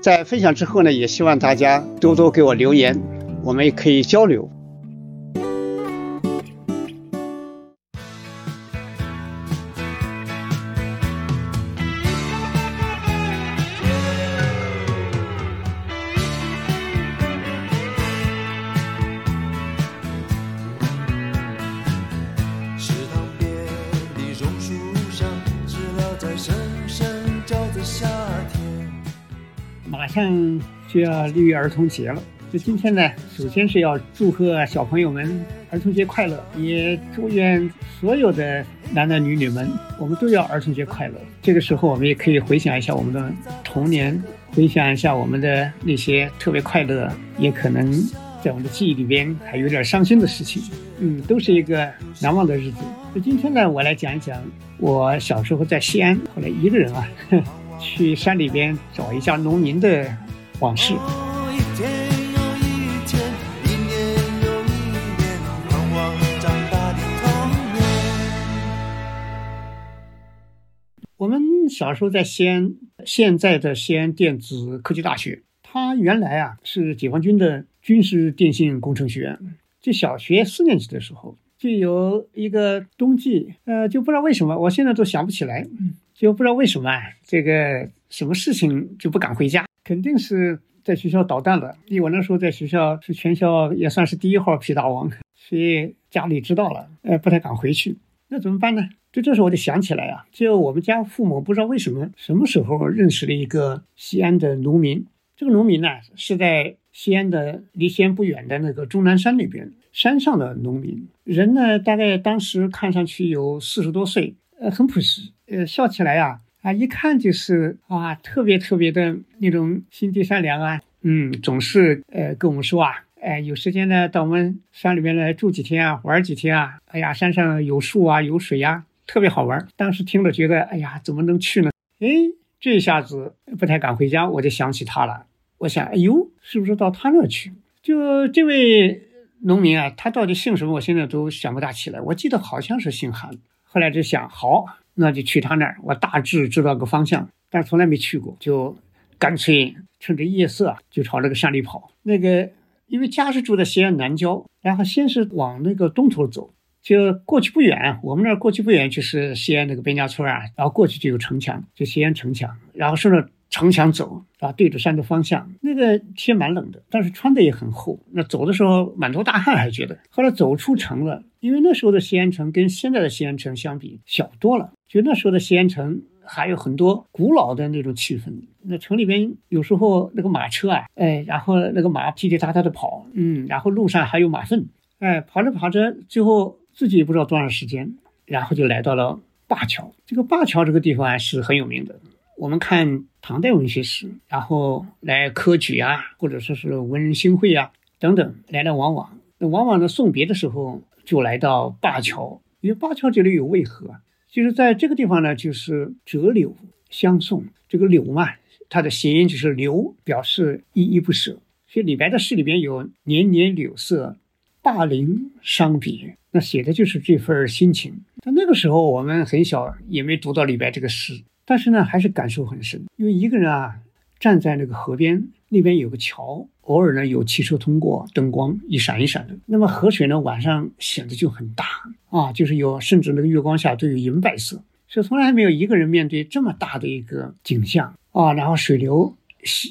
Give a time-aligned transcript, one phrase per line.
[0.00, 3.00] 在分享之后呢，也希望大家多多给我留言，
[3.42, 4.48] 我们也可以交流。
[30.18, 41.14] 马就要六一儿童节了，就今天呢，首先是要祝贺小朋友们儿童节快乐，也祝愿所有的男男女女们，我们都要儿童节快乐。
[41.42, 44.20] 这个时候，我们也可以回想一下我们的童年，
[44.54, 47.92] 回想一下我们的那些特别快乐，也可能
[48.42, 50.62] 在我们的记忆里边还有点伤心的事情。
[51.00, 51.88] 嗯，都是一个
[52.20, 52.78] 难忘的日子。
[53.14, 54.42] 那今天呢，我来讲一讲
[54.78, 57.06] 我小时候在西安，后来一个人啊。
[57.80, 60.10] 去山里边找一下农民的
[60.60, 60.94] 往事。
[71.16, 79.38] 我们小时候在西安，现在的西安电子科技大学，它原来啊是解放军的军事电信工程学院。
[79.80, 85.66] 就小学四年级的时候，就有一个冬季，呃，就不知道为什么，我现在都想不起来。
[86.18, 86.90] 就不知道为什么
[87.22, 91.76] 这个什么事情就不敢回家，肯定是在学校捣蛋了。
[91.86, 97.98] 因为我那时候在学校是全校也算是第一号皮大王，所以家里知道了，呃，不太敢回去。
[98.26, 98.88] 那怎么办呢？
[99.12, 105.06] 就这时候我就想起来啊，就我们家父母不知道为什么什么时候认识了一个西安的农民。
[105.36, 105.86] 这个农民呢
[106.16, 115.30] 是在西安的离西安不远的那个终南山那边山上的农民，人呢大概当时看上去有四十多岁，呃，很朴实。
[115.50, 129.66] 呃，笑起来呀，啊，一看就是啊，特别特别的那种心地善良啊，嗯，总是呃跟我们说啊，哎，有时间呢到我们山里面来住几天啊，玩几天啊，哎呀，山上有树啊，有水呀，特别好玩。
[129.76, 131.70] 当时听了觉得，哎呀，怎么能去呢？
[132.00, 132.08] 哎，
[132.60, 135.26] 这一下子不太敢回家，我就想起他了。
[135.58, 137.52] 我想，哎呦，是不是到他那去？
[137.80, 139.02] 就这位
[139.40, 140.74] 农民啊，他到底姓什么？
[140.74, 142.00] 我现在都想不大起来。
[142.00, 143.30] 我记得好像是姓韩。
[143.62, 144.66] 后来就想，好。
[145.00, 148.76] 那就去他那儿，我大致知道个方向，但从来没去过，就
[149.16, 151.92] 干脆趁着夜色就朝那个山里跑。
[152.02, 152.50] 那个
[152.88, 165.50] 因为家是住在西安南郊，然后先是往那个东头走，就过去不远，我们那儿过去不远就是西安那个边家村啊，然后过去就有城墙，就西安城墙，然后顺着城墙走，啊，对着山的方向。
[165.60, 169.96] 那个天蛮冷的，但是穿的也很厚，那走的时候满头大汗，还觉得。
[170.10, 174.72] 后来走出城了，因为那时候的西安城跟现在的西安城相比小多了。
[174.88, 178.32] 就那时候的西安城还有很多古老的那种气氛。
[178.62, 184.66] 那城里边有时候那个马车啊，哎，然后那个马踢踢踏踏的跑，嗯，然后路上还有马粪，
[184.98, 187.94] 哎，跑着跑着，最后自己也不知道多长时间，
[188.24, 189.92] 然后就来到了灞桥。
[190.06, 191.98] 这个灞桥这个地方啊是很有名的。
[192.36, 199.18] 我们看唐代文学史，然后来科举啊，或者说是文人新会啊等等，来来往往。
[199.38, 203.94] 那往往呢送别的时候就来到灞桥，因为灞桥这里有渭河。
[204.30, 206.54] 就是在这个地方呢，就是折柳
[206.90, 207.44] 相送。
[207.68, 208.28] 这个柳嘛，
[208.68, 211.40] 它的谐音就是留，表示依依不舍。
[211.66, 214.16] 所以李白的诗里边有“年年柳色，
[214.62, 218.04] 大陵伤别”，那写的就是这份心情。
[218.22, 222.86] 但那个时候我们很小，也没读到李白这个诗，但是呢，还是感受很深。
[222.96, 223.80] 因为一个人啊，
[224.20, 229.36] 站在那个河边，那边有个桥，偶尔呢有汽车通过，灯光一闪一闪的。
[229.46, 231.64] 那么河水呢，晚上显得就很大。
[232.10, 238.32] 啊，就是有，甚至那个月光下都有银白色，所以从来没有一个人面对这么大的一个景象啊。
[238.32, 239.14] 然后水流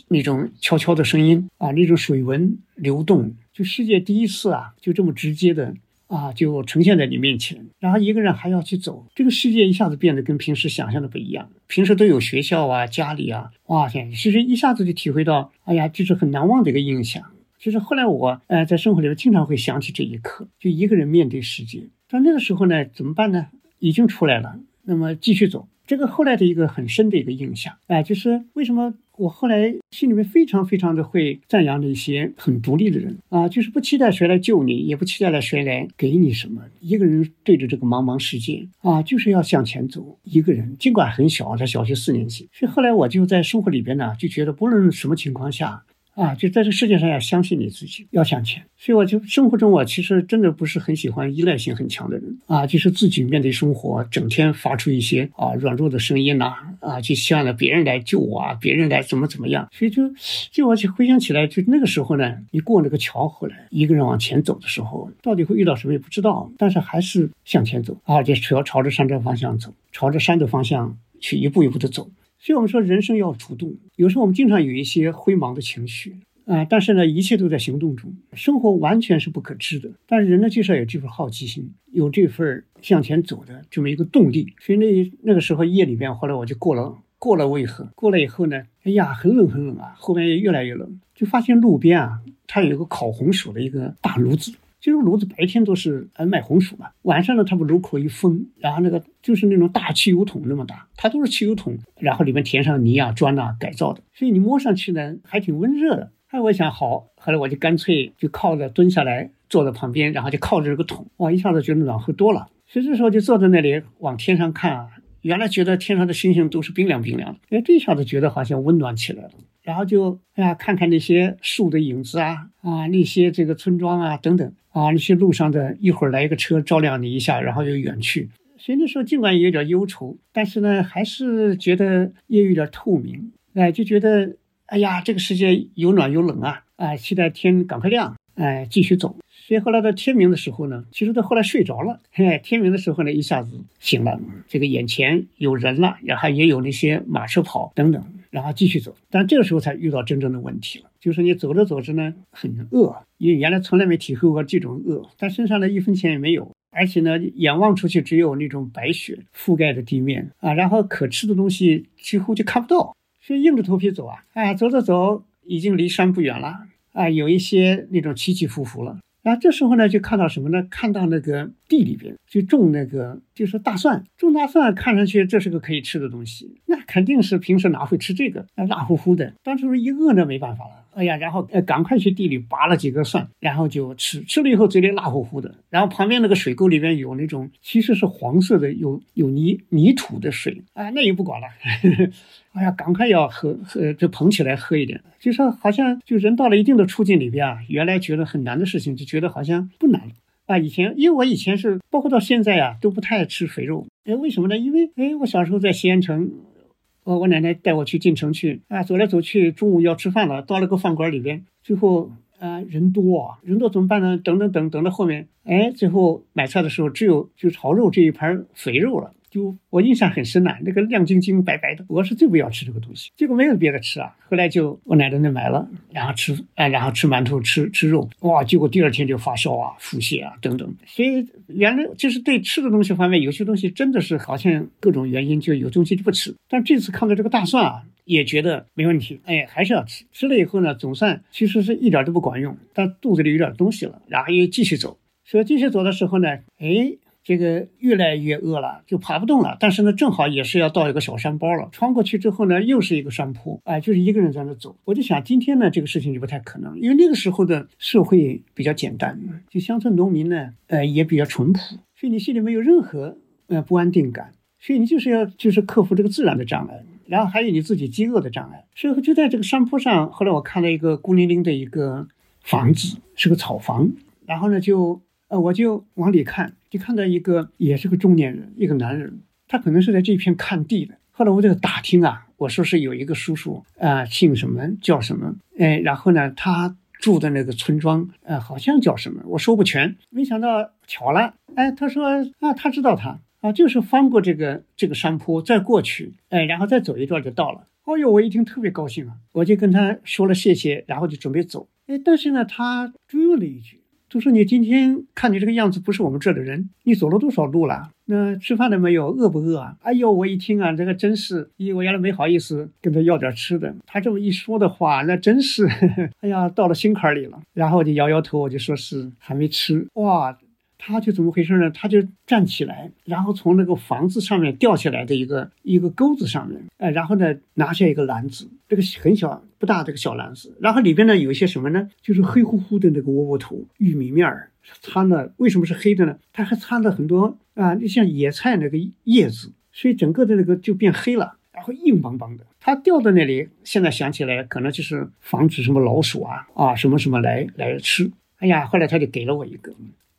[0.08, 5.74] 那种悄悄的声音啊，那种水纹流动，就世界第一次啊，就这么直接的
[6.08, 7.68] 啊，就呈现在你面前。
[7.80, 11.50] 然后一个人还要去走，这个世界一下子变得跟平时想象的不一样。
[11.68, 17.24] 平时都有学校啊、家里啊，哇天，其实一下子就体会到，哎呀，这是很难忘的一个印象。
[17.60, 21.88] 其实后来我呃在生活里面经常会想起这一刻，就一个人面对世界。
[22.10, 23.48] 但那个时候呢，怎么办呢？
[23.80, 25.68] 已经出来了，那么继续走。
[25.88, 42.50] 这个后来的一个很深的一个印象，哎，就是为什么我后来心里面非常非常的会赞扬那些很独立的人啊，就是不期待谁来救你，也不期待来谁来给你什么，一个人对着这个茫茫世界啊，就是要向前走，一个人，尽管很小，在小学四年级。
[42.52, 45.84] 所以后来我就在生活里边呢，就觉得不论什么情况下。
[46.18, 48.64] 啊，就在这世界上要相信你自己，要向前。
[48.76, 59.68] 所以我就生活中，我其实真的不是很喜欢依赖性很强的人啊，就是自己面对生活，整天发出一些啊软弱的声音呐，啊，就希望着别人来救我啊，别人来怎么怎么样。
[59.72, 60.04] 所以就
[60.52, 72.10] 就我就回想起来，就那个时候呢，你过那个桥回来，一个人往前走的时候，到底会遇到什么也不知道，但是还是向前走啊，就朝朝着山的方向走，朝着山的方向去一步一步的走。
[72.40, 73.76] 所以我们说，人生要主动。
[73.96, 78.14] 有时候我们经常有一些灰茫的情绪啊，但是呢，一切都在行动中。
[78.34, 84.54] 生活完全是不可知的，但是人呢，就是要有这份好奇心，有这份向前走的这么一个动力。
[84.60, 94.54] 所以那那个时候夜里边，后来我就过了过了渭河，过了以后呢，哎呀，很冷很冷啊，后面也越来越冷，就发现路边啊，它有一个烤红薯的一个大炉子。
[94.80, 106.12] 这种炉子白天都是呃卖红薯嘛，晚上呢，它把炉口一封，然后那个就是那种大汽油桶那么大，它都是汽油桶，然后里面填上泥啊、砖啊改造的，所以你摸上去呢还挺温热的。
[106.30, 112.48] 哎，我想好，后来我就干脆就靠着蹲下来，坐在旁边，然后就靠着这个桶，哇，一下子觉得暖和多了。
[112.68, 114.90] 所以这时候就坐在那里往天上看啊，
[115.22, 119.32] 原来觉得天上的星星都是冰凉冰凉的，哎，这一下子觉得好像温暖起来了。
[119.68, 124.50] 然后就哎呀，看看那些树的影子啊啊，那些这个村庄啊等等。
[124.70, 128.30] 啊，那些路上的一会儿来一个车照亮你一下，然后又远去。
[128.58, 133.34] 所以那时候尽管也有点忧愁，但是呢，还是觉得也有点透明。
[133.56, 134.38] 哎，就觉得
[134.68, 136.64] 哎呀，这个世界有暖有冷啊！
[136.78, 139.18] 哎，期待天赶快亮，哎，继续走。
[139.48, 142.00] 所以后来到天明的时候呢，其实到后来睡着了。
[142.12, 148.96] 嘿，天明的时候呢，一下子醒了，这个眼前有人了，然后也有那些马车跑等等，然后继续走。
[149.10, 169.00] 但这个时候才遇到真正的问题了，就是你走着走着呢，很饿，因为原来从来没体会过这种饿，但身上呢一分钱也没有，而且呢眼望出去只有那种白雪覆盖的地面啊，然后可吃的东西几乎就看不到，所以硬着头皮走啊，哎，走着走，已经离山不远了啊，有一些那种起起伏伏了。
[169.28, 170.66] 那这时候呢，就看到什么呢？
[170.72, 174.02] 看到那个地里边就种那个，就是大蒜。
[174.18, 178.46] 种大蒜看上去这是个可以吃的东西，那肯定是平时哪会吃这个？
[178.56, 180.86] 那辣乎乎的，当时一饿那没办法了。
[180.98, 184.24] 哎呀，然后呃，赶快去地里拔了几个蒜，然后就吃。
[184.24, 185.54] 吃了以后嘴里辣乎乎的。
[185.70, 190.64] 然后旁边那个水沟里面有那种其实是黄色的，有有泥泥土的水。
[190.74, 191.48] 哎，那也不管了。
[192.54, 195.00] 哎呀，赶快要喝喝，就捧起来喝一点。
[195.20, 200.14] 就说好像就人到了一定的处境里边啊，原来觉得很难的事情，就觉得好像不难了
[200.48, 200.58] 啊。
[200.58, 203.86] 以前因为我以前是包括到现在啊，都不太爱吃肥肉。
[204.06, 204.58] 哎，为什么呢？
[204.58, 206.32] 因为哎，我小时候在西安城。
[207.08, 214.18] 我我奶奶带我去进城去啊，走来走去，中午要吃饭了，到了个饭馆里边，最后啊人多，人多怎么办呢？
[214.18, 219.14] 等等等等到后面，哎，最后买菜的时候只有就炒肉这一盘肥肉了。
[219.70, 223.12] 我印象很深呐，那个亮晶晶白白的，我是最不要吃这个东西。
[223.16, 230.74] 结果没有别的吃啊，后来就我奶奶那买了，然后吃，哎，然后吃馒头，吃吃肉，哇，结果第二天就发烧啊、腹泻啊等等。
[230.86, 236.36] 所以原来就是对吃的东西方面，有些东西真的是好像各种原因就有东西就不吃。
[236.50, 240.06] 但这次看到这个大蒜啊，也觉得没问题，哎，还是要吃。
[240.12, 244.98] 吃了以后呢，总算其实是一点都不管用，但肚子里有点东西了，然后又继续走。
[245.26, 246.30] 所以继续走的时候呢，
[246.60, 246.98] 哎。
[247.28, 249.58] 这个越来越饿了，就爬不动了。
[249.60, 251.68] 但是呢，正好也是要到一个小山包了。
[251.74, 254.78] 穿过去之后呢，又是一个山坡，哎，就是一个人在那走。
[254.86, 259.20] 我就想，今天呢，这个事情就不太可能，因为那个时候的社会比较简单，
[259.50, 261.60] 就乡村农民呢，呃，也比较淳朴，
[261.98, 263.18] 所以你心里没有任何
[263.48, 264.32] 呃不安定感。
[264.58, 268.64] 所以你就是要就是克服这个自然的障碍，然后还有你自己饥饿的障碍。
[268.74, 272.08] 所以就在这个山坡上，后来我看到一个孤零零的一个
[272.42, 273.92] 房子，是个草房，
[274.26, 276.54] 然后呢，就呃，我就往里看。
[276.70, 280.96] 就看到一个也是个中年人，一个男人，他可能是在这片看地的。
[281.12, 289.96] 后来我这个打听啊，我说是有一个叔叔啊，姓什么叫什么，哎，然后呢，他住的那个村庄，呃，好像叫什么，我说不全。
[290.10, 292.06] 没想到巧了，哎，他说
[292.40, 297.68] 啊，他知道他，啊，就是翻过这个这个山坡再过去，哎，然后再走一段就到了。
[297.86, 301.70] 哦呦，我一听特别高兴啊，我就跟他说了谢谢，然后就准备走。
[301.88, 303.82] 哎，但是呢，他追问了一句。
[304.10, 307.90] 就说你今天看你这个样子不是我们这的人，你走了多少路了？
[308.06, 309.10] 那吃饭了没有？
[309.12, 309.76] 饿不饿啊？
[309.82, 313.76] 哎呦，我一听啊，这个真是，咦，我原来没好意思跟他要点吃的。
[313.86, 315.68] 他这么一说的话，那真是，
[316.22, 317.38] 哎呀，到了心坎里了。
[317.54, 319.86] 然后我就摇摇头，我就说是还没吃。
[319.96, 320.38] 哇！
[320.88, 321.70] 他就怎么回事呢？
[321.72, 331.90] 他就站起来，然后从那个房子上面掉下来的一个一个钩子上面，哎，然后呢拿下一个篮子，这个很小不大这个小篮子，然后里边呢有一些什么呢？
[332.02, 334.50] 就是黑乎乎的那个窝窝头、玉米面儿，
[334.82, 336.18] 掺了为什么是黑的呢？
[336.32, 342.46] 它还掺了很多啊，就像野菜那个叶子，所以整个的那个就变黑了，然后硬邦邦的。
[342.62, 348.10] 它掉在那里，现在想起来可能就是防止什么老鼠啊啊什么什么来来吃。
[348.38, 349.74] 哎呀，后来他就给了我一个。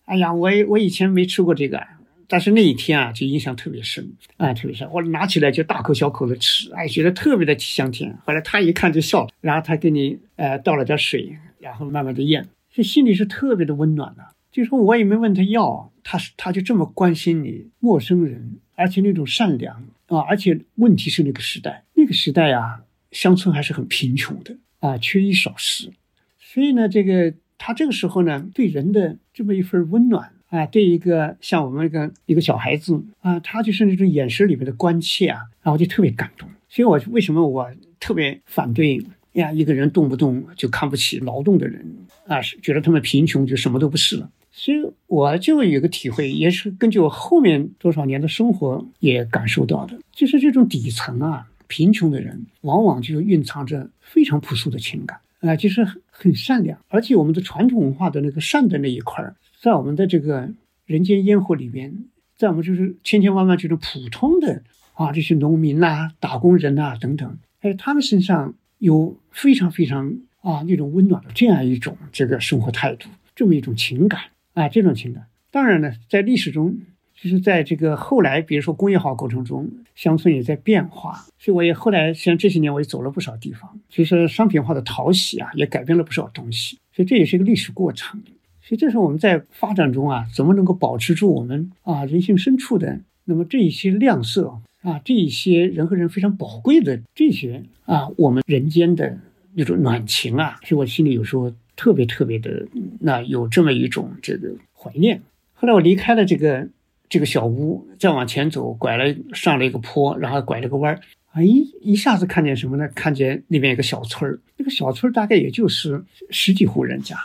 [0.09, 1.87] 哎呀，我我以前没吃过这个，
[2.27, 4.91] 但是那一天啊，就印象特别深啊，特别深。
[4.91, 8.19] 我拿起来就大口小口的吃，哎，觉得特别的香甜。
[8.25, 14.25] 后来他一看就笑了，然后他给你呃倒了点水，然后慢慢的咽，这心里是特别的温暖的。
[14.51, 25.93] 就说我也没问他要，他是他就这么关心你，陌生人，而且那种善良啊，而且问题是那个时代，那个时代啊，乡村还是很贫穷的啊，缺衣少食，
[26.41, 27.35] 所以呢，这个。
[27.59, 36.49] 他这个时候呢，对人的这么一份温暖啊，对一个像我们一个一个小孩子啊，他就是那种眼神里面的关切啊，然后就特别感动。
[36.69, 39.51] 所以，我为什么我特别反对呀？
[39.53, 41.85] 一个人动不动就看不起劳动的人
[42.27, 44.31] 啊，是觉得他们贫穷就什么都不是了。
[44.53, 55.19] 所以，我就有个体会，也是根据我后面多少年的生活也感受到的，就是这种底层啊，贫穷的人往往就蕴藏着非常朴素的情感。
[55.41, 55.87] 啊，就是
[56.21, 60.51] 很善良，而且我们的传统文化的那个善的那一块儿，在我们的这个
[60.85, 61.95] 人间烟火里边，
[62.37, 74.21] 在我们就是千千万万这种普通的啊，这些农民呐、打工人呐等等，哎，他们身上有非常非常啊那种温暖的这样一种这个生活态度，这么一种情感
[74.55, 76.77] 啊，这种情感，当然呢，在历史中。
[77.21, 83.77] 就是在这个后来，比如说工业化过程中，乡村也在变化，所以我也后来像这些年我也走了不少地方。
[83.89, 88.23] 其实商品化的淘洗啊，也改变了不少东西，所以这也是一个历史过程。
[88.63, 99.19] 所以这是我们在发展中啊，怎么能够保持住我们啊人性深处的那么这一些亮色啊，这一些人和人非常宝贵的这些啊，我们人间的
[99.55, 102.69] 那种暖情啊，所以我心里有时候特别特别的
[103.01, 105.21] 那有这么一种这个怀念。
[105.55, 106.69] 后来我离开了这个。
[107.09, 111.01] 这个小屋再往前走，拐了上了一个坡，然后拐了个弯儿，
[111.33, 111.43] 哎，
[111.81, 112.89] 一下子看见什么呢？
[112.95, 117.17] 看见那边有个小村儿，那个小村儿大概也就是十几户人家。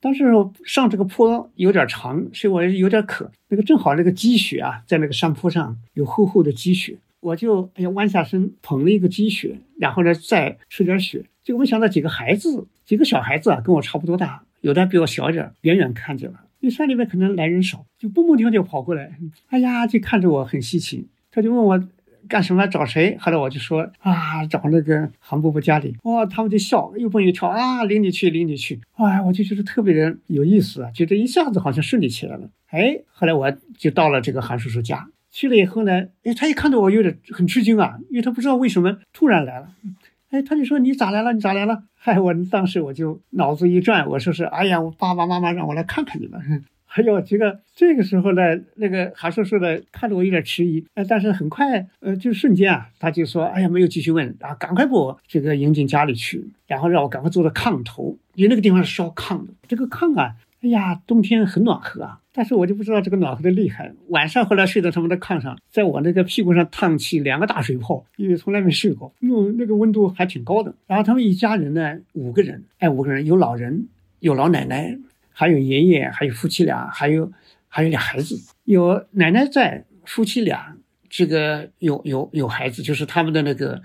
[0.00, 0.24] 但是
[0.64, 3.30] 上这个坡有点长，所以我有点渴。
[3.48, 11.24] 那个正好那个积雪啊，在那个山坡上有厚厚的积雪，我就哎呀弯下身捧了一个积雪，然后呢再吃点雪。
[11.44, 16.40] 结果没想到几个孩子，几个小孩子啊，跟我差不多大，有的比我小一点，远远看见了。
[16.62, 19.12] 那山里面可能来人少，就蹦蹦跳跳跑过来，
[19.48, 21.88] 哎呀，就看着我很稀奇，他就问我
[22.28, 23.16] 干什么，找谁？
[23.18, 25.96] 后来我就说啊，找那个韩伯伯家里。
[26.04, 28.80] 哇，他们就笑，又蹦又跳啊，领你去，领你去。
[28.92, 32.48] 哎，我就觉得特别的有意思啊，觉得一下子好像顺利起来了。
[32.68, 39.74] 哎，后来我就到了这个韩叔叔家，去了以后呢，哎，他一看到我有点很吃惊啊，因为他不知道为什么突然来了。
[40.30, 41.32] 哎，他就说你咋来了？
[41.32, 41.82] 你咋来了？
[42.04, 46.40] 嗨，我当时我就脑子一转，我说是，哎呀，我爸爸妈妈让我来看看你们。
[46.96, 48.42] 哎呦，这个这个时候呢，
[48.74, 60.34] 那个韩叔叔呢，看着我有点迟疑，呃，但是很快，呃，就瞬间啊，他就说，哎呀，没有继续问，啊，赶快把我这个迎进家里去，然后让我赶快坐到炕头，因为那个地方是烧炕的，这个炕啊。
[60.62, 63.92] 哎呀，冬天很暖和啊，但是我就不知道这个暖和的厉害。
[64.10, 69.28] 晚上回来睡在他们的炕上，在我那个屁股上烫起两个大水泡，因为从来没睡过，那
[69.58, 70.72] 那个温度还挺高的。
[70.86, 73.88] 然后他们一家人呢，五个人，哎，五个人有老人，
[74.20, 74.96] 有老奶奶，
[75.32, 77.32] 还有爷爷，还有夫妻俩，还有
[77.66, 80.76] 还有俩孩子，有奶奶在，夫妻俩，
[81.10, 83.82] 这个有有有孩子，就是他们的那个，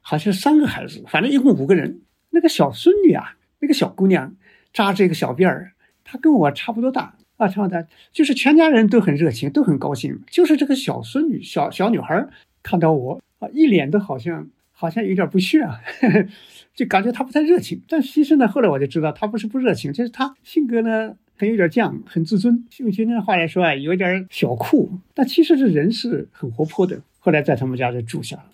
[0.00, 2.00] 好像三个孩子，反正一共五个人。
[2.30, 4.34] 那个小孙女啊，那个小姑娘
[4.72, 5.72] 扎着一个小辫儿。
[6.08, 10.18] 他跟我差不多大啊，差不多大，就是全家人都很热情，都很高兴。
[10.30, 12.26] 就是这个小孙女、小小女孩
[12.62, 15.80] 看到我啊，一脸的好像好像有点不屑啊，
[16.74, 17.82] 就感觉她不太热情。
[17.88, 22.64] 但其实呢，后来我就知道她不是不热情，就是她性格呢很有点犟，很自尊。
[22.78, 24.88] 用今天的话来说啊，有点小酷。
[25.12, 27.02] 但其实这人是很活泼的。
[27.18, 28.44] 后来在他们家就住下了。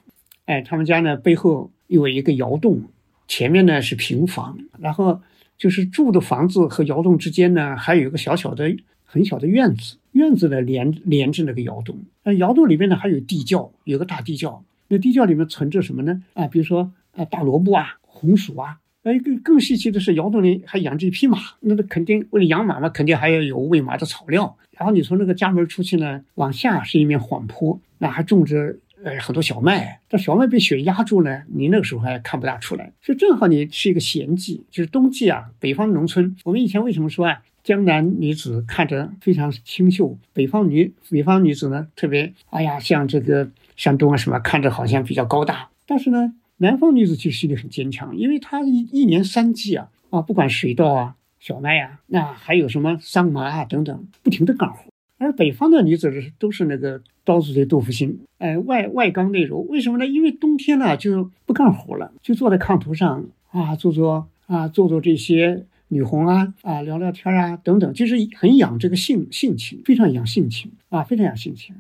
[0.47, 2.83] 哎，他们家呢背后有一个窑洞，
[3.29, 5.21] 前面呢是平房，然后。
[5.63, 9.97] 就是住的房子和窑洞之间呢，还有一个小小的、很小的院子。
[10.11, 14.65] 院子呢连连着那个窑洞，那窑洞里面呢还有地窖，有个大地窖。
[14.89, 16.21] 那地窖里面存着什么呢？
[16.35, 18.79] 啊，比如说啊大萝卜啊、红薯啊。
[19.05, 21.39] 哎，更更稀奇的是，窑洞里还养着一匹马。
[21.61, 24.57] 那那肯定为了养马嘛，肯定还要有喂马的草料。
[24.73, 30.01] 然后你从那个家门出去呢，往下是一面缓坡，那还种着呃很多小麦。
[30.09, 32.93] 但小麦被雪压住呢，你那个时候还看不大出来。
[33.01, 35.51] 所以正好你是一个闲季，就是冬季啊。
[35.59, 45.69] 北方农村，我们以前为什么说啊，江南女子看着非常清秀，北方女北方女子呢特别哎呀，像这个山东啊什么，看着好像比较高大。
[45.87, 46.35] 但是呢。
[46.59, 54.85] 南方女子其实心里很坚强，因为她一一年三季啊啊，不管水稻啊、小麦呀，那还有什么桑麻啊等等，不停的干活。
[55.19, 59.59] 而北方的女子都是那个刀子嘴豆腐心，哎，外外刚内柔。
[59.61, 60.07] 为什么呢？
[60.07, 71.75] 因为冬天呢就不干活了，就坐在炕头上啊，做做啊，做做这些女红啊啊，聊聊天啊等等，就是很养这个性性情，非常养性情啊，非常养性情。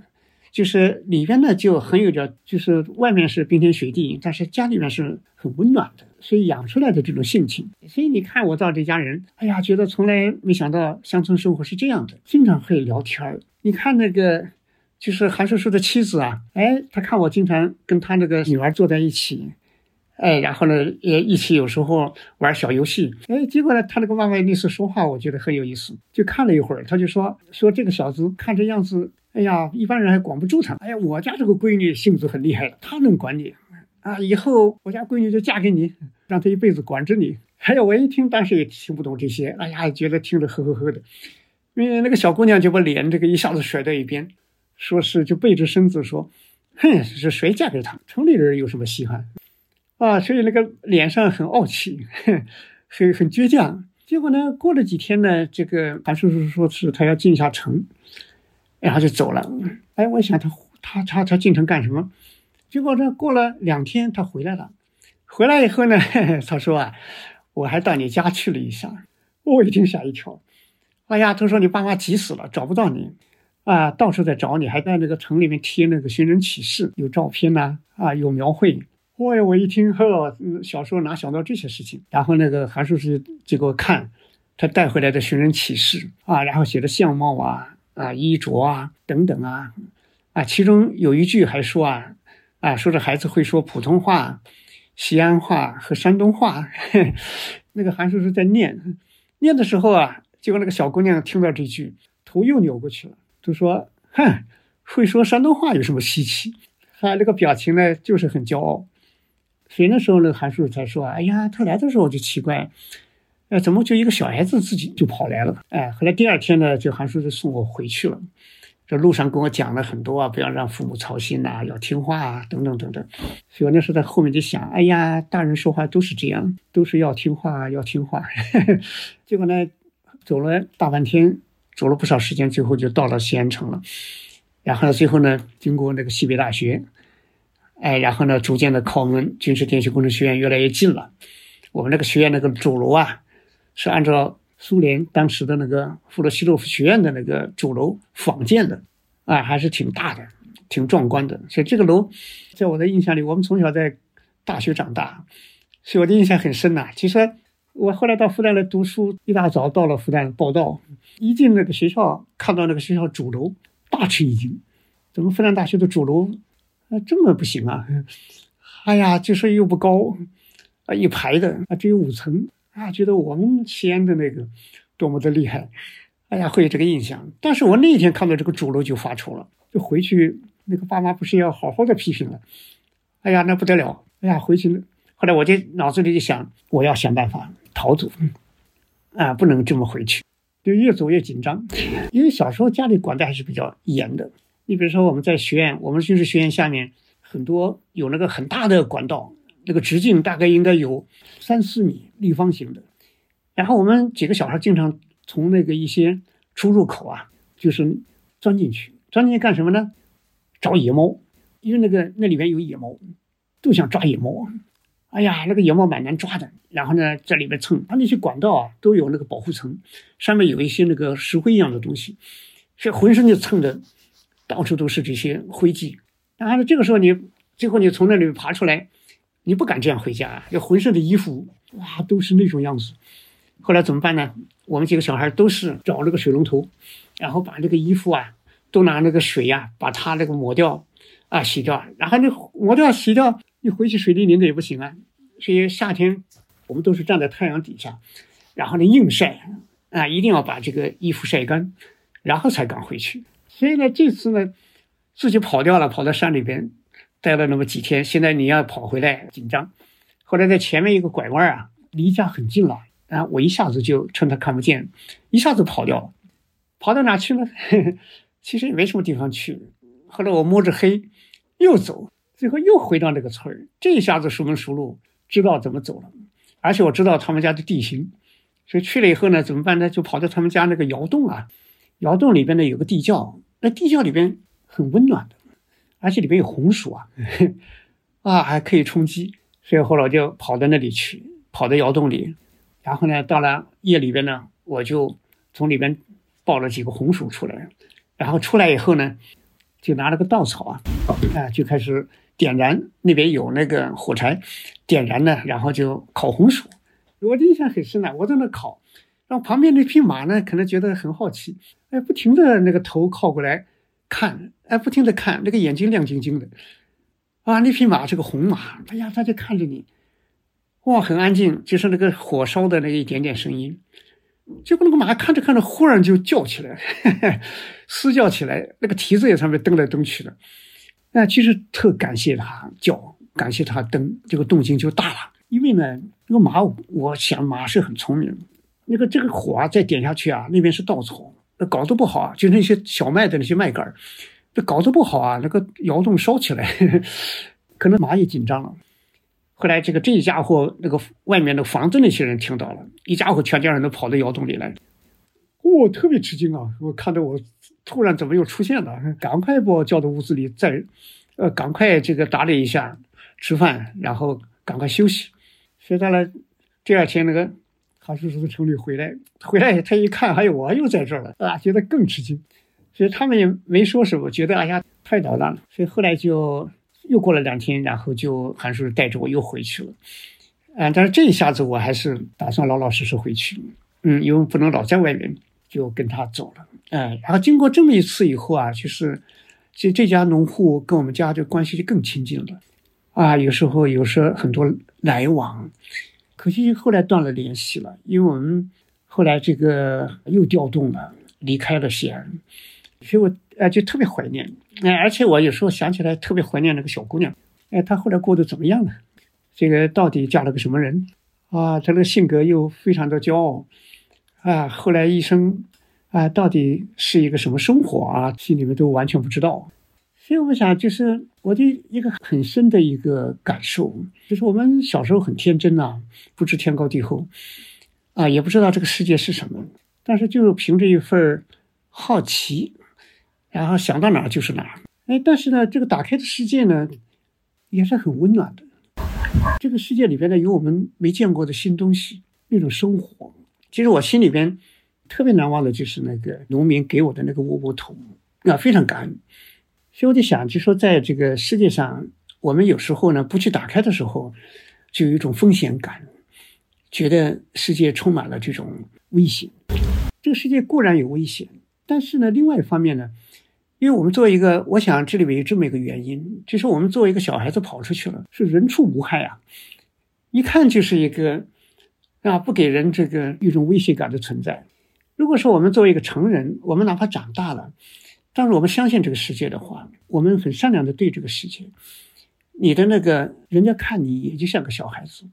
[0.53, 7.71] 就是里边呢就很有点，就是外面是冰天雪地，但是家里面是很温暖的，所以养出来的这种性情。
[7.89, 13.41] 所以你看我到这家人，哎呀，觉得从来没想到乡村生活是这样的，经常会聊天儿。
[13.63, 14.49] 你看那个，
[15.03, 19.53] 就是韩叔叔的妻子啊，哎，他看我经常跟他那个女儿坐在一起，
[20.17, 29.11] 哎，然后呢也一起有时候玩小游戏，哎，结果呢他那个外卖律师说话，我觉得很有意思，就看了一会儿，他就说说这个小子看这样子。
[29.33, 30.75] 哎呀，一般人还管不住他。
[30.75, 33.55] 哎呀，我家这个闺女性子很厉害的，她能管你
[34.01, 34.19] 啊！
[34.21, 35.95] 以后我家闺女就嫁给你，
[36.29, 37.39] 让她一辈子管着你。
[37.57, 39.49] 哎呀，我一听，当时也听不懂这些。
[39.59, 41.01] 哎呀，觉得听着呵呵呵的。
[41.75, 44.29] 因为那个小姑娘就把脸这个一下子甩到一边，
[44.83, 46.29] 说是就背着身子说
[46.75, 48.01] ：“哼，是谁嫁给他？
[48.07, 49.29] 城里人有什么稀罕
[49.99, 52.07] 啊？”所以那个脸上很傲气，
[52.89, 53.85] 很很倔强。
[54.05, 57.87] 结果呢，过了几天呢，这个韩叔叔说是他要进一下城。
[58.81, 59.49] 然后就走了。
[59.95, 62.11] 哎，我想他他他他进城干什么？
[62.69, 64.73] 结果呢过了两天，他回来了。
[65.25, 65.97] 回来以后呢，
[66.45, 66.93] 他说啊，
[67.55, 69.07] 我还到你家去了一下。
[69.45, 70.43] 我一听吓一跳。
[71.07, 73.13] 哎呀，他说你爸妈急死了，找不到你
[73.65, 78.81] 啊，到处在找你，还在那个城里面贴那个寻人启事，有照片呐，啊，有描绘。
[79.19, 82.03] 哎呀，我一听呵，小时候哪想到这些事情？
[82.11, 84.11] 然后那个韩叔叔就给我看
[84.57, 87.77] 他带回来的寻人启事啊，然后写的相貌啊。
[87.95, 89.75] 啊，衣着啊，等等啊，
[90.33, 92.15] 啊，其中有一句还说啊，
[92.61, 94.41] 啊，说这孩子会说普通话、
[94.97, 96.71] 西安话和山东话。
[97.75, 98.97] 那个韩叔叔在念，
[99.41, 101.95] 念的时候啊，结果那个小姑娘听到这句，
[102.25, 104.45] 头又扭过去了，就说：“哼，
[104.85, 106.55] 会说山东话有什么稀奇？”
[107.01, 108.87] 他那个表情呢，就是很骄傲。
[109.69, 112.71] 所以那时候，那个韩叔才说：“哎呀，他来的时候就奇怪。”
[113.49, 115.63] 哎，怎么就一个小孩子自己就跑来了？
[115.69, 118.19] 哎，后来第二天呢，就韩叔就送我回去了。
[118.87, 123.07] 这路上跟我讲了很多啊，不要让父母操心呐，要听话啊，等等等等。
[123.51, 128.23] 所以我那时候在后面就想，哎呀，大人说话都是这样，都是要听话，要听话。
[129.27, 129.67] 结果呢，
[130.25, 131.39] 走了大半天，
[131.77, 133.81] 走了不少时间，最后就到了西安城了。
[134.63, 136.83] 然后呢，最后呢，经过那个西北大学，
[137.81, 141.11] 哎，然后呢，逐渐的靠我们军事电气工程学院越来越近了。
[141.73, 143.21] 我们那个学院那个主楼啊。
[143.75, 148.83] 是按照苏联当时的那个弗洛西洛夫学院的那个主楼仿建的，
[149.25, 150.29] 啊，还是挺大的，
[150.69, 151.41] 挺壮观的。
[151.49, 152.11] 所以这个楼，
[152.53, 153.97] 在我的印象里，我们从小在
[154.45, 155.25] 大学长大，
[155.83, 156.91] 所以我的印象很深呐。
[156.95, 157.33] 其实
[157.73, 160.81] 我后来到复旦来读书，一大早到了复旦报道，
[161.19, 163.53] 一进那个学校，看到那个学校主楼，
[163.91, 164.61] 大吃一惊，
[165.13, 166.31] 怎么复旦大学的主楼
[166.89, 167.87] 啊这么不行啊？
[168.85, 170.17] 哎呀，就是又不高，
[170.87, 172.49] 啊，一排的啊，只有五层。
[172.73, 174.49] 啊，觉得我们西安的那个
[174.97, 175.69] 多么的厉害，
[176.31, 177.31] 哎呀，会有这个印象。
[177.39, 182.41] 但是我那一天看到这个主楼就发愁了，就回去那个爸妈不是要好好的批评了，
[183.21, 184.83] 哎呀，那不得了，哎呀，回去
[185.17, 188.11] 后来我就脑子里就想，我要想办法逃走，
[189.15, 190.25] 啊，不能这么回去，
[190.63, 191.67] 就越走越紧张。
[192.11, 194.31] 因为小时候家里管的还是比较严的，
[194.67, 199.33] 你比如说我们在学院，我们军事学院下面很多有那个很大的管道。
[199.65, 201.07] 那个直径大概应该有
[201.39, 202.83] 三四米，立方形的。
[203.55, 206.21] 然后我们几个小孩经常从那个一些
[206.57, 207.97] 出入口啊，就是
[208.41, 209.93] 钻进去，钻进去干什么呢？
[210.61, 211.21] 找野猫，
[211.61, 212.99] 因为那个那里面有野猫，
[213.61, 214.49] 都想抓野猫。
[215.13, 216.51] 哎呀，那个野猫蛮难抓的。
[216.69, 219.79] 然后呢，在里面蹭，它那些管道啊都有那个保护层，
[220.19, 222.17] 上面有一些那个石灰一样的东西，
[222.77, 223.81] 所以浑身就蹭的
[224.47, 225.99] 到处都是这些灰迹。
[226.37, 227.17] 然后呢，这个时候你
[227.57, 228.89] 最后你从那里爬出来。
[229.45, 232.93] 你不敢这样回家，要浑身的衣服哇都是那种样子，
[233.61, 234.33] 后来怎么办呢？
[234.67, 236.69] 我们几个小孩都是找那个水龙头，
[237.19, 238.35] 然后把那个衣服啊，
[238.71, 240.87] 都拿那个水呀，把它那个抹掉，
[241.29, 241.85] 啊，洗掉。
[241.97, 244.95] 然后那抹掉洗掉，你回去水淋淋的也不行啊。
[245.41, 246.23] 所以夏天
[246.67, 247.99] 我们都是站在太阳底下，
[248.55, 249.49] 然后呢硬晒，
[249.89, 251.73] 啊，一定要把这个衣服晒干，
[252.23, 253.25] 然后才敢回去。
[253.49, 254.53] 所以呢，这次呢，
[255.17, 256.71] 自己跑掉了，跑到山里边
[257.21, 258.05] 待了那么几天。
[258.05, 259.73] 现在你要跑回来，紧张。
[260.25, 262.81] 后来在前面一个拐弯啊，离家很近了。
[263.09, 263.27] 啊！
[263.27, 264.89] 我一下子就趁他看不见，
[265.29, 266.15] 一下子跑掉了，
[266.79, 267.47] 跑到哪去了？
[268.41, 269.61] 其实也没什么地方去。
[270.09, 271.03] 后来我摸着黑
[271.59, 272.11] 又走，
[272.43, 273.69] 最后又回到那个村儿。
[273.79, 276.11] 这一下子熟门熟路，知道怎么走了，
[276.61, 278.11] 而且我知道他们家的地形，
[278.67, 279.89] 所以去了以后呢，怎么办呢？
[279.89, 281.47] 就跑到他们家那个窑洞啊，
[282.01, 285.37] 窑洞里边呢有个地窖，那地窖里边很温暖的，
[286.01, 287.07] 而且里边有红薯啊，
[288.23, 289.37] 啊还可以充饥。
[289.63, 292.35] 所以后来我就跑到那里去，跑到窑洞里。
[292.83, 295.17] 然后呢，到了夜里边呢，我就
[295.55, 295.97] 从里边
[296.43, 297.69] 抱了几个红薯出来，
[298.17, 299.17] 然后出来以后呢，
[299.81, 300.81] 就拿了个稻草啊，
[301.37, 302.91] 啊，就开始点燃。
[303.03, 304.41] 那边有那个火柴，
[304.87, 306.69] 点燃呢，然后就烤红薯。
[307.21, 308.81] 我的印象很深呢，我在那烤，
[309.29, 311.57] 然后旁边那匹马呢，可能觉得很好奇，
[311.91, 313.67] 哎，不停的那个头靠过来
[314.09, 316.49] 看，哎，不停的看，那个眼睛亮晶晶的，
[317.45, 319.85] 啊，那匹马是个红马，哎呀，它就看着你。
[320.85, 323.81] 哇，很安静，就是那个火烧的那一点点声音。
[324.65, 326.81] 结果那个马看着看着，忽然就叫起来，
[327.87, 330.37] 嘶叫起来，那个蹄子也上面蹬来蹬去的。
[331.13, 335.17] 那其实特感谢他叫，感谢他登，这个动静就大了。
[335.49, 338.37] 因为呢，那个马，我想马是很聪明。
[338.87, 343.95] 那个这个火啊，再点下去啊，那边是稻草，那搞得不好啊，就那些小麦的那些麦秆儿
[344.55, 346.67] 那搞得不好啊，那个窑洞烧起来，
[347.79, 348.75] 可能马也紧张了。
[349.55, 354.75] 后来，这个这一家伙那个外面的房子那些人听到了，一家伙全家人都跑到窑洞里来，
[355.63, 356.71] 我特别吃惊啊！
[356.81, 357.39] 我看着我
[357.85, 360.83] 突然怎么又出现了，赶快把我叫到屋子里，再
[361.37, 362.99] 呃赶快这个打理一下，
[363.39, 365.31] 吃饭，然后赶快休息。
[365.81, 366.31] 所以到了
[366.85, 367.51] 第二天，那个
[367.99, 372.43] 韩叔叔从城里回来，回来他一看，哎呦，我又在这儿了啊，觉得更吃惊。
[372.95, 375.63] 所以他们也没说什么，觉得哎呀太捣蛋了。
[375.71, 376.71] 所以后来就。
[377.09, 379.93] 又过了两天，然后就韩叔叔带着我又回去了，
[380.77, 383.61] 嗯，但是这一下子我还是打算老老实实回去，
[384.05, 385.37] 嗯，因为不能老在外面，
[385.73, 389.21] 就跟他走了，嗯，然后经过这么一次以后啊，就是
[389.75, 392.61] 其实这家农户跟我们家的关系就更亲近了，
[393.15, 395.71] 啊，有时候有时候很多来往，
[396.37, 398.71] 可惜后来断了联系了，因为我们
[399.07, 402.39] 后来这个又调动了，离开了西安，
[403.01, 403.35] 所以我。
[403.59, 407.33] 哎，就特别怀念，哎，而且我有时候想起来特别怀念那个小姑娘，
[407.69, 408.93] 哎，她后来过得怎么样呢？
[409.55, 411.07] 这个到底嫁了个什么人？
[411.51, 413.67] 啊，她的性格又非常的骄傲，
[414.43, 415.65] 啊，后来一生，
[416.11, 418.35] 啊，到底是一个什么生活啊？
[418.37, 419.71] 心里面都完全不知道。
[420.17, 426.01] 所以我想，就是我的一个很深的一个感受，就是我们小时候很天真呐，
[426.35, 427.27] 不知天高地厚，
[428.15, 429.65] 啊，也不知道这个世界是什么，
[430.03, 431.45] 但是就凭着一份
[431.89, 432.75] 好奇。
[433.51, 436.89] 然后想到哪儿就是哪儿，哎，但是呢，这个打开的世界呢，
[437.71, 438.63] 也是很温暖的。
[439.61, 443.35] 这个世界里边呢，有我们没见过的新东西，那种生活。
[443.73, 444.59] 其实我心里边
[445.09, 447.97] 特别难忘的就是那个农民给我的那个窝窝头，
[448.43, 449.19] 啊，非常感恩。
[449.93, 452.07] 所以我就想，就说在这个世界上，
[452.41, 454.33] 我们有时候呢不去打开的时候，
[454.93, 456.07] 就有一种风险感，
[456.93, 459.51] 觉得世界充满了这种危险。
[460.23, 461.49] 这个世界固然有危险，
[461.85, 463.11] 但是呢，另外一方面呢。
[463.79, 469.41] 因为我们作为一个，我想这里面有这么一个原因，就是我们作为一个小孩子跑出去了，是人畜无害啊，
[470.31, 471.45] 一看就是一个
[472.23, 474.65] 啊不给人这个一种威胁感的存在。
[475.17, 477.73] 如果说我们作为一个成人，我们哪怕长大了，
[478.33, 481.67] 但是我们相信这个世界的话，我们很善良的对这个世界，
[482.59, 485.25] 你的那个人家看你也就像个小孩子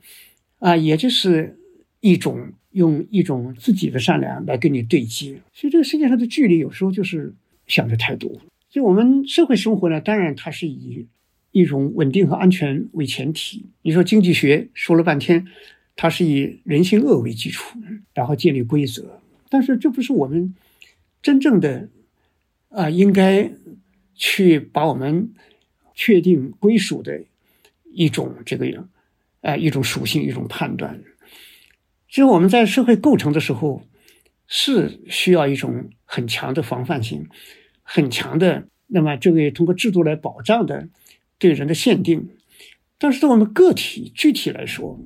[0.60, 1.58] 啊，也就是
[2.02, 5.41] 一种用一种自己的善良来跟你对接。
[5.54, 7.34] 所以这个世界上的距离有时候就是。
[7.69, 8.32] 想的太多，
[8.71, 11.06] 就我们社会生活呢，当然它是以
[11.52, 13.67] 一种稳定和安全为前提。
[13.84, 15.45] 你说经济学说了半天，
[15.95, 17.78] 它是以人性恶为基础，
[18.13, 19.21] 然后建立规则。
[19.49, 20.56] 但是这不是我们
[21.21, 21.89] 真正的
[22.69, 23.52] 啊，应该
[24.15, 25.34] 去把我们
[25.93, 27.23] 确定归属的
[27.91, 28.88] 一种这个
[29.41, 31.04] 啊一种属性一种判断。
[32.08, 33.84] 其实我们在社会构成的时候，
[34.47, 37.28] 是需要一种很强的防范性。
[37.91, 40.89] 很强的，那么这个通过制度来保障的
[41.39, 42.30] 对人的限定，
[42.99, 44.99] 但是对我们个体具体来说，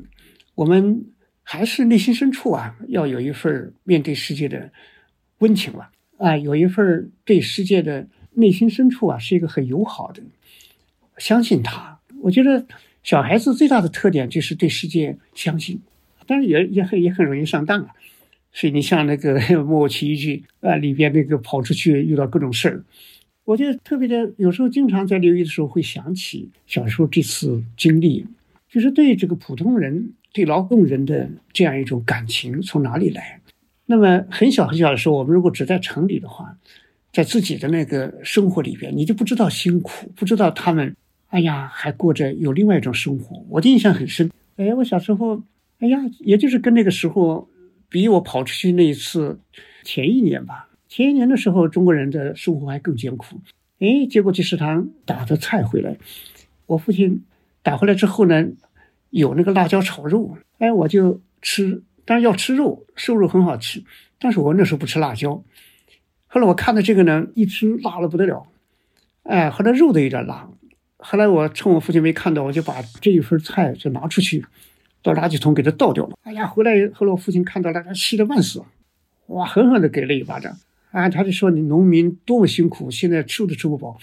[0.55, 1.05] 我们
[1.41, 4.71] 还是内心深处啊，要有一份面对世界的
[5.39, 10.21] 温情吧，啊，有一份对世界的内心深处啊，是一个很友好的，
[11.17, 11.99] 相信他。
[12.21, 12.65] 我觉得
[13.03, 15.79] 小孩子最大的特点就是对世界相信，
[16.25, 17.89] 当然也也很也很容易上当啊。
[18.53, 22.83] 所以你像那个《木偶奇遇记》啊里边那个跑出去遇到各种事儿，
[23.45, 28.27] 我觉得特别的，有时候经常在留意的时候会想起小时候这次经历，
[28.69, 33.39] 就是对这个普通人、对劳动人的这样一种感情从哪里来？
[33.85, 36.57] 那么很小很小的时候，我们如果只在城里的话，
[37.13, 40.93] 在自己的那个生活里边，你就不知道辛苦，不知道他们，
[41.27, 43.45] 哎呀，还过着有另外一种生活。
[43.47, 45.41] 我的印象很深，哎，我小时候，
[45.79, 47.47] 哎呀，也就是跟那个时候。
[47.89, 49.39] 比我跑出去那一次
[49.83, 53.39] 前一年吧，前一年的时候，中国人的生活还更艰苦。
[53.77, 55.95] 哎，结果去食堂打的菜回来，
[56.65, 57.23] 我父亲
[57.61, 58.47] 打回来之后呢，
[59.13, 63.83] 有那个辣椒炒肉，哎，我就吃，但是要吃肉，瘦肉很好吃，
[64.19, 65.43] 但是我那时候不吃辣椒。
[66.25, 68.47] 后来我看到这个呢，一吃辣的不得了，
[69.21, 70.49] 哎，后来肉都有点辣。
[70.97, 74.43] 后来我趁我父亲没看到，我就把这一份菜就拿出去。
[75.03, 76.17] 到垃圾桶给他倒掉了。
[76.23, 78.63] 哎呀，回来后来我父亲看到了，他气得半死，
[79.27, 80.57] 哇，狠狠地给了一巴掌。
[80.91, 83.99] 啊，他就说你农民多么辛苦，现在吃都吃不饱，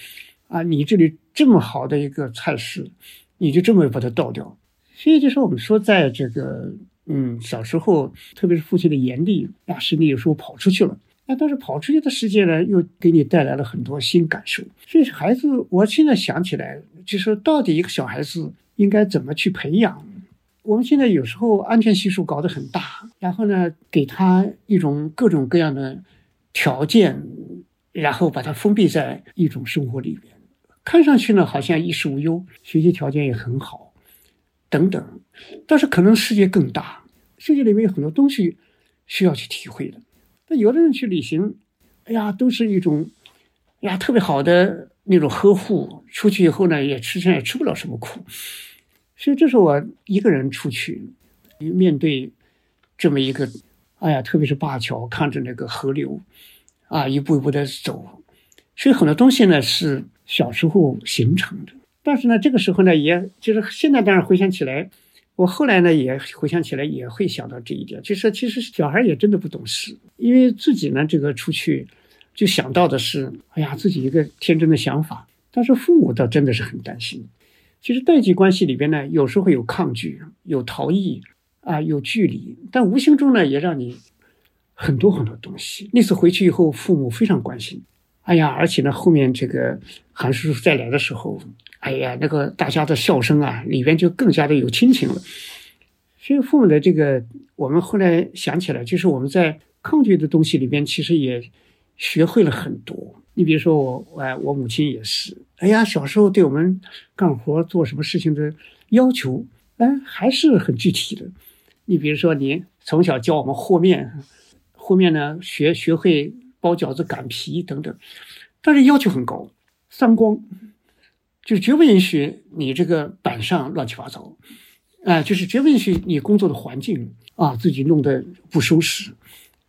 [0.47, 2.91] 啊，你这里这么好的一个菜式，
[3.39, 4.55] 你就这么把它倒掉。
[5.01, 6.71] 所以就是我们说，在这个
[7.07, 10.95] 嗯小时候，特别是父亲的严厉啊，使你有时候跑出去了。
[11.25, 14.61] 那，但是跑出去的世界呢，又给你带来了很多新感受。
[14.85, 20.05] 所以孩子，我现在想起来，就是到底一个小孩子应该怎么去培养？
[20.61, 26.03] 我们现在有时候安全系数搞得很大，然后呢，给他一种各种各样的
[26.53, 27.23] 条件，
[27.91, 30.31] 然后把他封闭在一种生活里边，
[30.83, 33.90] 看上去呢好像衣食无忧，学习条件也很好，
[34.71, 35.21] 等等。
[35.67, 37.03] 但是可能世界更大，
[37.37, 38.57] 世界里面有很多东西
[39.05, 39.99] 需要去体会的。
[40.47, 41.55] 那有的人去旅行，
[42.05, 43.09] 哎呀，都是一种，
[43.81, 48.25] 呀，特别好的那种呵护，出去以后呢，也吃上也吃不了什么苦。
[49.15, 51.11] 所以这是我一个人出去，
[51.59, 52.31] 面对
[52.97, 53.47] 这么一个，
[53.99, 56.19] 哎呀，特别是灞桥，看着那个河流，
[56.87, 58.23] 啊，一步一步的走，
[58.75, 61.73] 所以很多东西呢是小时候形成的。
[62.03, 64.89] 但是呢，这个时候呢，也就是现在当然回想起来，
[65.35, 71.87] 我后来呢也回想起来，也会想到这一点，就是其实小孩也真的不懂事，因为自己呢这个出去
[72.33, 77.27] 就想到的是，哎呀，自己一个天真的想法，但是父母倒真的是很担心。
[77.81, 81.21] 其实代际关系里边呢，有时候会有抗拒，有逃逸，
[81.61, 83.97] 啊，有距离，但无形中呢，也让你
[84.75, 85.89] 很多很多东西。
[85.91, 87.81] 那次回去以后，父母非常关心，
[88.31, 89.77] 哎呀，而且呢，后面这个
[90.13, 91.41] 韩叔叔再来的时候，
[91.79, 95.15] 哎呀，那个大家的笑声啊，里边就更加的有亲情了。
[96.17, 97.21] 所以父母的这个，
[97.57, 101.43] 我们后来想起来，就是我们在抗拒的东西里边，其实也
[101.97, 103.21] 学会了很多。
[103.33, 105.35] 你比如说我，哎，我母亲也是。
[105.57, 106.79] 哎呀，小时候对我们
[107.17, 108.53] 干活做什么事情的
[108.91, 111.25] 要求，哎，还是很具体的。
[111.83, 114.09] 你比如说，你从小教我们和面，
[114.71, 117.93] 和面呢学学会包饺子、擀皮等等，
[118.61, 119.49] 但是要求很高，
[119.89, 120.39] 三光，
[121.43, 124.37] 就绝不允许你这个板上乱七八糟，
[125.03, 129.11] 哎，就是绝不允许你工作的环境啊自己弄得不收拾，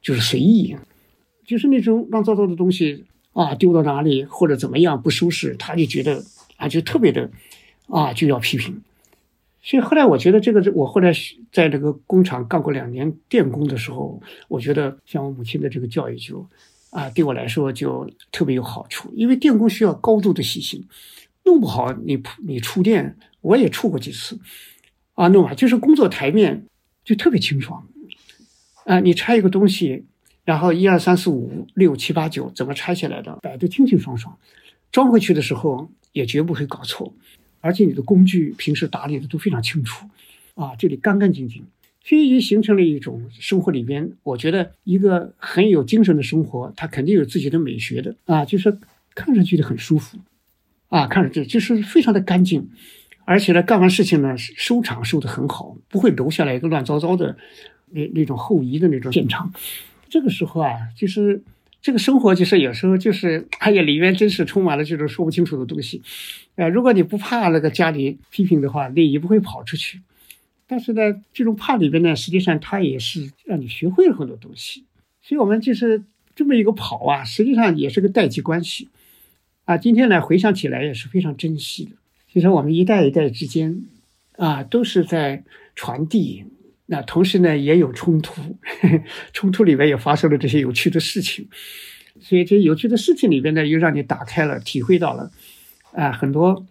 [0.00, 0.76] 就是随意，
[1.44, 3.06] 就是那种乱糟糟的东西。
[3.34, 6.22] 啊，丢到哪里或者怎么样不舒适，他就觉得
[6.58, 7.30] 啊，就特别的
[7.86, 8.82] 啊，就要批评。
[9.62, 11.10] 所以后来我觉得这个，我后来
[11.50, 16.46] 在这个工厂干过两年电工的时候，我觉得像我母亲的这个教育就
[16.92, 19.12] 啊，对我来说就特别有好处。
[19.16, 20.86] 因为电工需要高度的细心，
[21.44, 24.38] 弄不好你你触电，我也触过几次
[25.14, 26.66] 啊，弄啊，就是工作台面
[27.04, 27.88] 就特别清爽
[28.84, 30.04] 啊，你拆一个东西。
[30.44, 34.36] 然后一二三四五六七八九怎么拆下来的，摆得清清爽爽，
[34.90, 37.14] 装回去的时候也绝不会搞错，
[37.60, 40.04] 而且你的工具平时打理的都非常清楚，
[40.56, 41.64] 啊，这里干干净净，
[42.04, 48.76] 所以形成了一种生活里边，我觉得一个很有精神的生活，它肯定有自己的美学的啊，就是
[49.14, 50.18] 看上去就很舒服，
[50.88, 52.68] 啊，看上去就是非常的干净，
[53.24, 57.36] 而且呢，干完事情呢收场收的很好，不会留下来一个乱糟糟的
[57.90, 59.52] 那那种后遗的那种现场。
[60.08, 61.42] 这个时候啊，就是
[61.80, 66.02] 这个生活，就是有时候就是，哎呀，里面真是充满了这种说不清楚的东西。
[66.56, 70.00] 呃，如果你不怕那个家里批评的话，你也不会跑出去。
[70.72, 71.02] 但是呢，
[71.34, 74.84] 这种怕里边呢，实际上它也是让你学会了很多东西。
[75.20, 76.02] 所以，我们就是
[76.34, 78.88] 这么一个跑啊，实际上也是个代际关系
[79.66, 79.76] 啊。
[79.76, 81.90] 今天来回想起来也是非常珍惜的。
[82.32, 83.82] 其实我们一代一代之间
[84.38, 85.44] 啊，都是在
[85.76, 86.44] 传递
[86.86, 88.40] 那同时呢也有冲突，
[89.34, 91.46] 冲突里面也发生了这些有趣的事情，
[92.18, 95.30] 所以这有趣的事情里边呢，又让你打开了，体会到了
[95.92, 96.64] 啊很多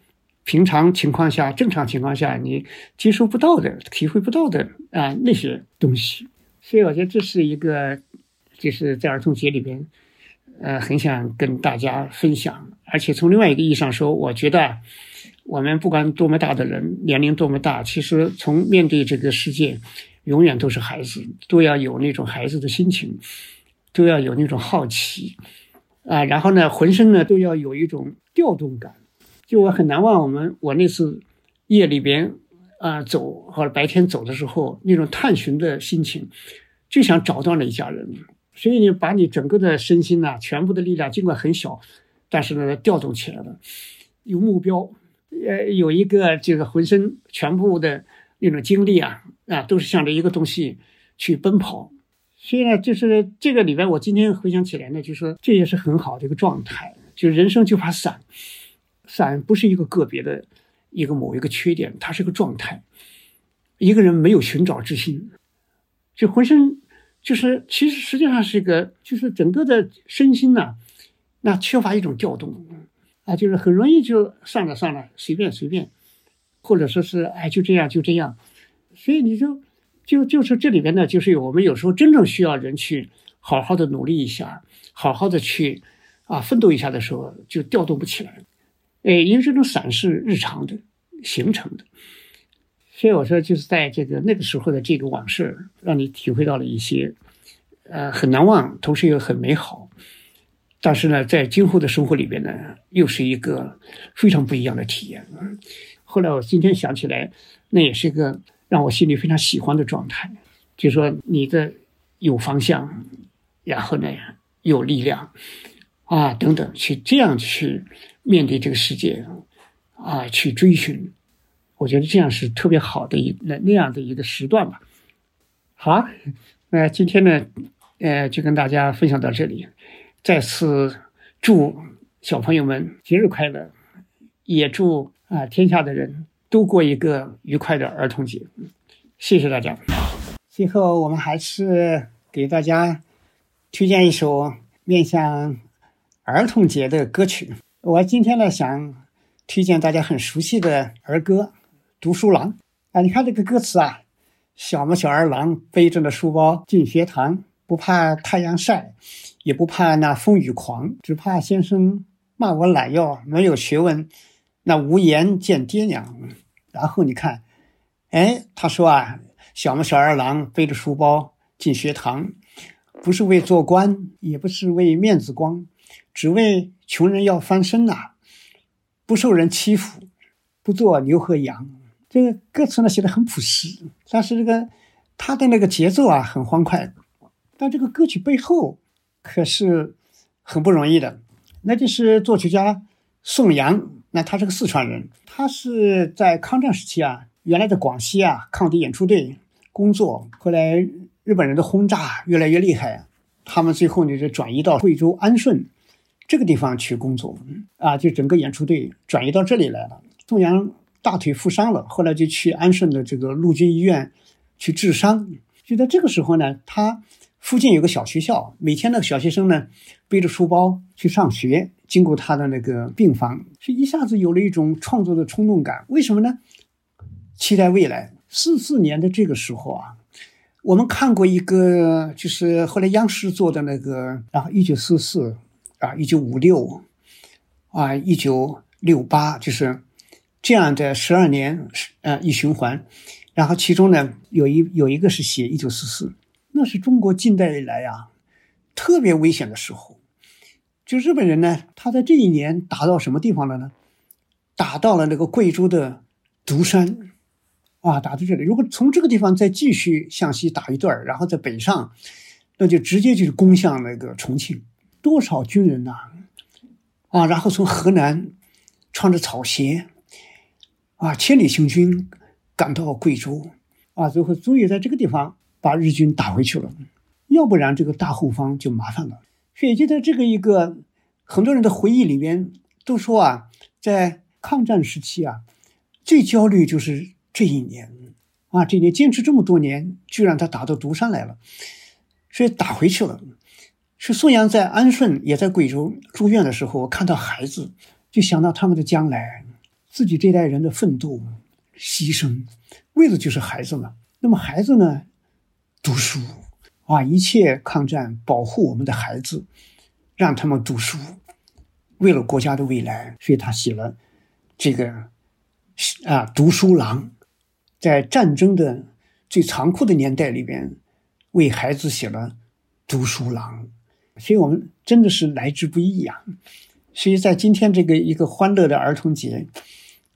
[0.43, 2.65] 平常情况下、正常情况下你
[2.97, 6.27] 接收不到的、体会不到的啊那些东西。
[6.61, 7.99] 所以我觉得这是一个，
[8.57, 9.85] 就是在儿童节里边，
[10.61, 12.71] 呃，很想跟大家分享。
[12.85, 14.77] 而且从另外一个意义上说，我觉得。
[15.43, 19.81] 我们不管多么大的人，年龄多么大，其实从面对这个世界，
[20.23, 23.17] 永远都是孩子，都要有那种孩子的心情，
[23.91, 25.35] 都要有那种好奇，
[26.05, 28.93] 啊，然后呢，浑身呢都要有一种调动感。
[29.51, 31.19] 就我很难忘，我们我那次
[31.67, 32.35] 夜里边
[32.79, 36.29] 啊走或者白天走的时候，那种探寻的心情，
[36.89, 38.13] 就想找到那一家人。
[38.53, 41.81] 所以你把你整个的身心呐，全部的力量，尽管很小，
[42.29, 43.59] 但是呢调动起来了，
[44.23, 44.89] 有目标。
[45.45, 48.05] 呃，有一个这个浑身全部的
[48.39, 50.77] 那种精力啊啊，都是向着一个东西
[51.17, 51.91] 去奔跑。
[52.37, 56.95] 所以呢，就是这个里边，我今天回想起来呢，就说这也是很好的一个状态。
[57.13, 58.21] 就人生就怕散，
[59.11, 60.45] 散不是一个个别的
[60.89, 62.81] 一个某一个缺点，它是个状态。
[63.77, 65.31] 一个人没有寻找之心，
[66.15, 66.81] 就浑身
[67.21, 70.75] 就是其实实际上是一个，就是整个的身心呐，
[71.41, 72.65] 那缺乏一种调动。
[73.25, 75.91] 啊，就是很容易就算了算了，随便随便，
[76.61, 78.37] 或者说是哎就这样就这样，
[78.95, 79.61] 所以你就
[80.03, 85.83] 就就是这里边呢，就是我们有时候真正需要人去好好的努力一下，好好的去
[86.25, 88.41] 啊奋斗一下的时候，就调动不起来，
[89.03, 90.77] 哎，因为这种散是日常的
[91.23, 91.83] 形成的，
[92.91, 97.13] 所以我说就是在这个那个时候的这个往事，让你体会到了一些
[97.83, 99.89] 呃很难忘，同时又很美好。
[100.83, 102.51] 但是呢，在今后的生活里边呢，
[102.89, 103.79] 又是一个
[104.15, 105.25] 非常不一样的体验。
[106.03, 107.31] 后来我今天想起来，
[107.69, 110.31] 那也是一个让我心里非常喜欢的状态，
[110.75, 111.71] 就说你的
[112.17, 113.05] 有方向，
[113.63, 114.09] 然后呢
[114.63, 115.31] 有力量，
[116.05, 117.83] 啊等等，去这样去
[118.23, 119.25] 面对这个世界，
[119.95, 121.11] 啊去追寻，
[121.77, 124.81] 我觉得这样是特别好的一那那样的一个时段吧。
[125.73, 126.07] 好，
[126.69, 127.45] 那今天呢，
[127.99, 129.67] 呃，就跟大家分享到这里。
[130.23, 130.95] 再次
[131.41, 131.75] 祝
[132.21, 133.71] 小朋友们节日快乐，
[134.45, 138.43] 也祝啊天下的人都过一个愉快的儿童节。
[139.17, 139.77] 谢谢大家。
[140.49, 143.01] 最后，我们还是给大家
[143.71, 144.53] 推荐一首
[144.83, 145.59] 面向
[146.23, 147.55] 儿童节的歌曲。
[147.83, 148.93] 我今天呢，想
[149.47, 151.41] 推荐大家很熟悉的儿歌
[151.99, 152.53] 《读书郎》
[152.91, 153.01] 啊。
[153.01, 154.03] 你看这个歌词啊，
[154.55, 158.93] 小么小二郎背着那书包进学堂，不怕太阳晒。
[159.41, 162.05] 也不怕那风雨狂，只怕先生
[162.37, 164.07] 骂我懒药没有学问，
[164.61, 166.15] 那无颜见爹娘。
[166.71, 167.41] 然后你看，
[168.11, 169.19] 哎，他说啊，
[169.55, 172.31] 小么小二郎背着书包进学堂，
[173.01, 175.65] 不是为做官，也不是为面子光，
[176.13, 178.11] 只为穷人要翻身呐，
[179.05, 180.01] 不受人欺负，
[180.61, 181.69] 不做牛和羊。
[182.09, 184.67] 这个歌词呢写的很朴实，但是这个
[185.17, 186.93] 他的那个节奏啊很欢快，
[187.57, 188.77] 但这个歌曲背后。
[189.23, 189.93] 可是
[190.41, 191.19] 很不容易的，
[191.61, 192.81] 那就是作曲家
[193.21, 199.37] 宋阳，那他是个四川人，他是在抗战时期啊，原来的广西啊抗敌演出队
[199.71, 200.75] 工作，后来
[201.23, 203.05] 日本人的轰炸越来越厉害，
[203.45, 205.67] 他们最后呢就转移到贵州安顺
[206.31, 207.37] 这个地方去工作，
[207.75, 209.99] 啊，就整个演出队转移到这里来了。
[210.25, 214.13] 宋阳大腿负伤了，后来就去安顺的这个陆军医院
[214.57, 215.27] 去治伤，
[215.65, 217.03] 就在这个时候呢，他。
[217.41, 219.65] 附近有个小学校，每天的小学生呢，
[220.07, 225.83] 背着书包去上学，经过他的那个病房，是一下子有了一种创作的冲动感。
[225.87, 226.37] 为什么呢？
[227.35, 228.13] 期待未来。
[228.29, 229.97] 四四年的这个时候啊，
[230.61, 235.35] 我们看过一个，就是后来央视做的那个，然后一九四四
[235.81, 236.83] 啊，一九五六
[237.69, 239.81] 啊，一九六八，就是
[240.41, 241.67] 这样的十二年
[242.01, 242.85] 呃一循环，
[243.33, 246.13] 然后其中呢有一有一个是写一九四四。
[246.51, 248.09] 那是中国近代以来呀，
[248.75, 249.97] 特别危险的时候。
[250.85, 253.71] 就日本人呢，他在这一年打到什么地方了呢？
[254.55, 256.03] 打到了那个贵州的
[256.45, 257.09] 独山，
[257.79, 258.43] 啊，打到这里。
[258.43, 261.91] 如果从这个地方再继续向西打一段然后再北上，
[262.57, 264.61] 那就直接就是攻向那个重庆。
[265.01, 266.11] 多少军人呐，
[267.09, 268.31] 啊，然后从河南
[268.93, 269.87] 穿着草鞋，
[270.97, 272.09] 啊，千里行军
[272.55, 273.51] 赶到贵州，
[273.93, 275.35] 啊，最后终于在这个地方。
[275.63, 276.73] 把日军打回去了，
[277.27, 279.19] 要不然这个大后方就麻烦了。
[279.53, 280.75] 所以就在这个一个
[281.23, 282.51] 很多人的回忆里边
[282.83, 285.41] 都说啊，在抗战时期啊，
[286.03, 287.93] 最焦虑就是这一年
[288.49, 291.37] 啊，这年坚持这么多年，居然他打到独山来了，
[292.31, 293.21] 所以打回去了。
[294.03, 297.71] 是宋阳在安顺，也在贵州住院的时候，看到孩子，
[298.09, 299.45] 就想到他们的将来，
[299.91, 301.21] 自己这代人的奋斗、
[301.77, 302.47] 牺牲，
[302.93, 303.93] 为的就是孩子嘛。
[304.21, 305.03] 那么孩子呢，
[305.83, 306.19] 读书
[306.87, 309.45] 啊，一切抗战，保护我们的孩子，
[310.15, 310.97] 让他们读书，
[311.99, 313.95] 为了国家的未来，所以他写了
[314.57, 314.91] 这个
[316.05, 317.11] 啊，读书郎。
[317.79, 318.83] 在战争的
[319.29, 320.75] 最残酷的年代里边，
[321.33, 322.29] 为孩子写了
[322.87, 323.65] 《读书郎》，
[324.17, 326.23] 所以我们真的是来之不易啊。
[326.93, 329.47] 所以在今天这个一个欢乐的儿童节，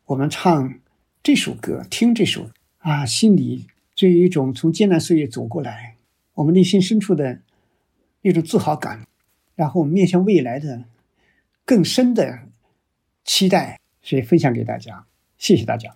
[0.06, 0.80] 我们唱
[1.24, 3.66] 这首歌，听这首啊，心里
[3.96, 5.96] 就有一种从艰难岁月走过来，
[6.34, 7.40] 我们内心深处的
[8.22, 9.08] 一种自豪感，
[9.56, 10.84] 然后我们面向未来的
[11.64, 12.40] 更深的
[13.24, 15.06] 期待，所以分享给大家，
[15.38, 15.96] 谢谢大家。